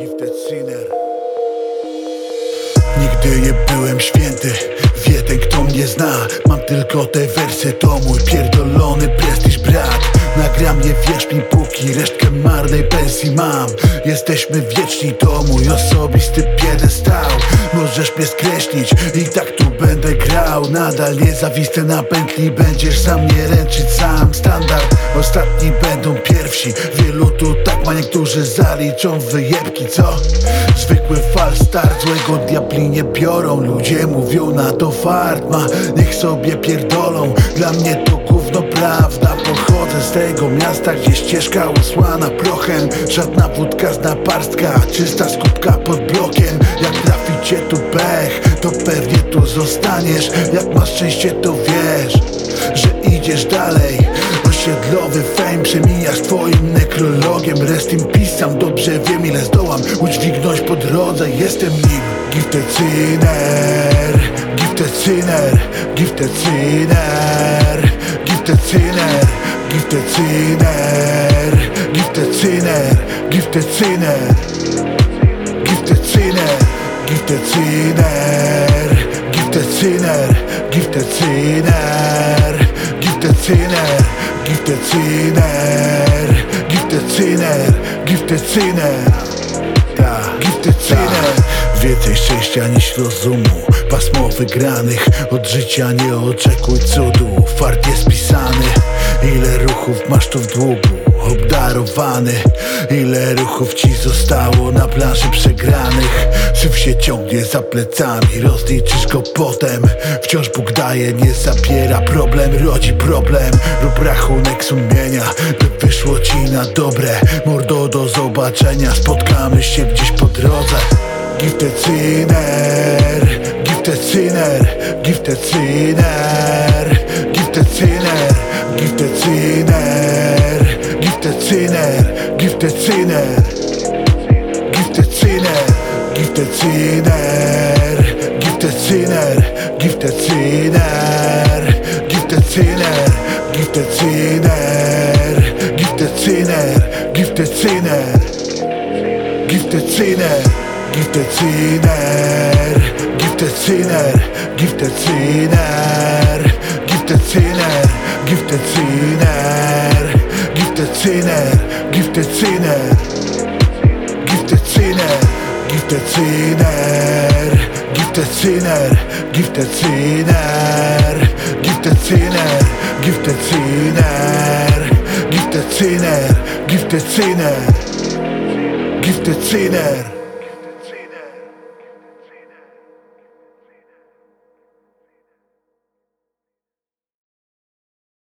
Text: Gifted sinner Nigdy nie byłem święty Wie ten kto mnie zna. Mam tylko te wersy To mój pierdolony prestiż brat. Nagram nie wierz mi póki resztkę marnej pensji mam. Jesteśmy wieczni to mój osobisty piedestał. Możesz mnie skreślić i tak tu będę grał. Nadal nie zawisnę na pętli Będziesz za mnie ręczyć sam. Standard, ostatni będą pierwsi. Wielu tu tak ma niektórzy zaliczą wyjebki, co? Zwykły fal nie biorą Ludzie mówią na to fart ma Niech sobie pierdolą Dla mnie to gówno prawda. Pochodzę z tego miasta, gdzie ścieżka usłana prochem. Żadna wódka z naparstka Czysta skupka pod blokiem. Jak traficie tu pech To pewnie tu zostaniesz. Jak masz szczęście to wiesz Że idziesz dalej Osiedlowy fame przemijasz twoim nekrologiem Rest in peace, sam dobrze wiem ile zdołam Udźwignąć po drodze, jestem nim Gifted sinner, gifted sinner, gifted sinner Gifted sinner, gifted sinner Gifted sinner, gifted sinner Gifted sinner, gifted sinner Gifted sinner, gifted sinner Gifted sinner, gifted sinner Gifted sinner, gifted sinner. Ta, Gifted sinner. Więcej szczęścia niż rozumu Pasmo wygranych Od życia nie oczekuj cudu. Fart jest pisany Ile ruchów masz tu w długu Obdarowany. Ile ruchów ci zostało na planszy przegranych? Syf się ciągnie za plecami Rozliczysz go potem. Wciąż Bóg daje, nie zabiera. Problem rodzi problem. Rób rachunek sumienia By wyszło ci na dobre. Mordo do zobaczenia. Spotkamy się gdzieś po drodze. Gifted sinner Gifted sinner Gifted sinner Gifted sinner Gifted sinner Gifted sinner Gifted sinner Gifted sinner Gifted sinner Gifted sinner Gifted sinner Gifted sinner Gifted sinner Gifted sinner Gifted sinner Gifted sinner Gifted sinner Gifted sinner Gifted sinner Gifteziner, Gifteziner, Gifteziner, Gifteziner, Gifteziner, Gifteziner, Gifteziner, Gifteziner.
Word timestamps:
Gifted 0.00 0.34
sinner 0.48 0.86
Nigdy 3.00 3.40
nie 3.40 3.52
byłem 3.52 4.00
święty 4.00 4.52
Wie 5.06 5.22
ten 5.22 5.38
kto 5.38 5.64
mnie 5.64 5.86
zna. 5.86 6.26
Mam 6.48 6.60
tylko 6.60 7.06
te 7.06 7.26
wersy 7.26 7.72
To 7.72 7.98
mój 8.06 8.20
pierdolony 8.20 9.08
prestiż 9.08 9.58
brat. 9.58 10.19
Nagram 10.36 10.80
nie 10.80 10.94
wierz 10.94 11.32
mi 11.32 11.40
póki 11.40 11.94
resztkę 11.94 12.30
marnej 12.30 12.84
pensji 12.84 13.30
mam. 13.30 13.66
Jesteśmy 14.04 14.60
wieczni 14.60 15.12
to 15.12 15.42
mój 15.48 15.68
osobisty 15.68 16.42
piedestał. 16.56 17.30
Możesz 17.74 18.16
mnie 18.16 18.26
skreślić 18.26 18.90
i 19.14 19.24
tak 19.24 19.50
tu 19.56 19.64
będę 19.80 20.14
grał. 20.14 20.70
Nadal 20.70 21.16
nie 21.16 21.32
zawisnę 21.32 21.82
na 21.82 22.02
pętli 22.02 22.50
Będziesz 22.50 22.98
za 22.98 23.16
mnie 23.16 23.46
ręczyć 23.46 23.90
sam. 23.90 24.34
Standard, 24.34 24.96
ostatni 25.20 25.72
będą 25.82 26.14
pierwsi. 26.14 26.72
Wielu 26.94 27.30
tu 27.30 27.54
tak 27.64 27.86
ma 27.86 27.94
niektórzy 27.94 28.46
zaliczą 28.46 29.18
wyjebki, 29.18 29.86
co? 29.86 30.16
Zwykły 30.76 31.16
fal 31.16 31.56
nie 32.88 33.04
biorą 33.04 33.60
Ludzie 33.60 34.06
mówią 34.06 34.50
na 34.50 34.72
to 34.72 34.90
fart 34.90 35.50
ma 35.50 35.66
Niech 35.96 36.14
sobie 36.14 36.56
pierdolą 36.56 37.34
Dla 37.56 37.72
mnie 37.72 37.96
to 38.04 38.16
gówno 38.16 38.62
prawda. 38.62 39.36
Pochodzę 39.44 40.00
z 40.00 40.10
tego 40.10 40.48
miasta, 40.48 40.94
gdzie 40.94 41.12
ścieżka 41.12 41.70
usłana 41.80 42.30
prochem. 42.30 42.88
Żadna 43.08 43.48
wódka 43.48 43.92
z 43.94 44.00
naparstka 44.00 44.80
Czysta 44.92 45.28
skupka 45.28 45.72
pod 45.72 46.12
blokiem. 46.12 46.58
Jak 46.82 46.92
traficie 46.92 47.56
tu 47.56 47.76
pech 47.76 48.58
To 48.60 48.70
pewnie 48.70 49.18
tu 49.18 49.46
zostaniesz. 49.46 50.30
Jak 50.52 50.74
masz 50.74 50.94
szczęście 50.94 51.30
to 51.30 51.52
wiesz 51.52 52.14
Że 52.74 53.10
idziesz 53.16 53.44
dalej 53.44 54.09
Osiedlowy 54.60 55.22
fame 55.22 55.62
przemijasz 55.62 56.20
twoim 56.20 56.72
nekrologiem 56.72 57.58
Rest 57.62 57.92
in 57.92 58.04
peace, 58.04 58.38
sam 58.38 58.58
dobrze 58.58 58.98
wiem 59.08 59.26
ile 59.26 59.44
zdołam 59.44 59.80
Udźwignąć 60.00 60.60
po 60.60 60.76
drodze, 60.76 61.30
jestem 61.30 61.70
nim 61.72 62.00
Gifted 62.30 62.64
sinner, 62.72 64.20
gifted 64.56 64.96
sinner, 64.96 65.58
gifted 65.94 66.30
sinner 66.38 67.90
Gifted 68.24 68.60
sinner, 68.60 69.26
gifted 69.70 70.10
sinner 70.12 71.56
Gifted 71.92 72.34
sinner, 72.34 72.96
gifted 73.30 73.64
sinner 73.74 74.34
Gifted 75.64 76.06
sinner, 76.06 76.58
gifted 77.06 77.48
sinner 77.48 78.96
Gifted 79.32 79.74
sinner, 79.80 80.34
gifted 80.70 81.06
sinner 81.12 82.66
Gifted 83.00 83.36
sinner, 83.36 84.19
gifted 84.50 84.82
sinner 84.84 86.28
Gifted 86.68 87.10
sinner, 87.10 88.04
gifted 88.04 88.40
sinner. 88.40 89.12
Ta, 89.96 90.38
Gifted 90.40 90.82
sinner. 90.82 91.34
Więcej 91.82 92.16
szczęścia 92.16 92.68
niż 92.68 92.98
rozumu 92.98 93.60
Pasmo 93.90 94.28
wygranych 94.28 95.06
Od 95.30 95.48
życia 95.48 95.92
nie 95.92 96.16
oczekuj 96.16 96.78
cudu. 96.78 97.44
Fart 97.56 97.86
jest 97.88 98.08
pisany 98.08 98.66
Ile 99.22 99.58
ruchów 99.58 100.08
masz 100.08 100.28
tu 100.28 100.38
w 100.38 100.46
długu 100.46 100.99
Obdarowany. 101.20 102.32
Ile 102.90 103.34
ruchów 103.34 103.74
ci 103.74 103.94
zostało 103.94 104.72
na 104.72 104.88
planszy 104.88 105.28
przegranych? 105.30 106.28
Syf 106.54 106.78
się 106.78 106.96
ciągnie 106.96 107.44
za 107.44 107.62
plecami 107.62 108.40
Rozliczysz 108.42 109.06
go 109.06 109.22
potem. 109.22 109.82
Wciąż 110.22 110.48
Bóg 110.48 110.72
daje, 110.72 111.12
nie 111.12 111.32
zabiera. 111.34 112.00
Problem 112.00 112.66
rodzi 112.66 112.92
problem. 112.92 113.50
Rób 113.82 113.98
rachunek 113.98 114.64
sumienia 114.64 115.34
By 115.60 115.86
wyszło 115.86 116.20
ci 116.20 116.36
na 116.36 116.64
dobre. 116.64 117.20
Mordo 117.46 117.88
do 117.88 118.08
zobaczenia. 118.08 118.94
Spotkamy 118.94 119.62
się 119.62 119.84
gdzieś 119.84 120.10
po 120.10 120.26
drodze. 120.26 120.76
Gifted 121.40 121.78
sinner 121.78 123.22
Gifted 123.64 123.98
sinner 123.98 124.60
Gifted 125.02 125.38
sinner 125.38 126.86
Gifted 127.32 127.66
sinner 127.66 128.76
Gifted 128.76 129.16
sinner 129.16 130.39
Gifted 131.20 131.42
sinner 131.42 132.38
Gifted 132.38 132.70
sinner 132.70 133.42
Gifted 134.72 135.12
sinner 135.12 135.60
Gifted 136.14 136.50
sinner 136.50 138.38
Gifted 138.40 138.72
sinner 138.72 139.34
Gifted 139.78 140.14
sinner 140.14 140.88
Gifted 142.08 142.42
sinner 142.42 142.96
Gifted 143.52 143.90
sinner 143.90 144.32
Gifted 145.76 146.16
sinner 146.16 147.12
Gifted 147.12 147.48
sinner 147.48 148.16
Gifted 149.52 149.88
sinner 149.90 150.42
Gifted 150.94 151.30
sinner 151.30 151.98
Gifted 153.18 153.50
sinner 153.50 154.56
Gifted 154.56 154.92
sinner 154.92 156.49
Gifteziner, 165.90 167.50
Gifteziner, 167.94 168.90
Gifteziner, 169.32 170.36
Gifteziner, 171.62 172.58
Gifteziner, 173.02 174.70
Gifteziner, 175.32 176.20
Gifteziner, 176.68 177.56
Gifteziner. 179.02 180.19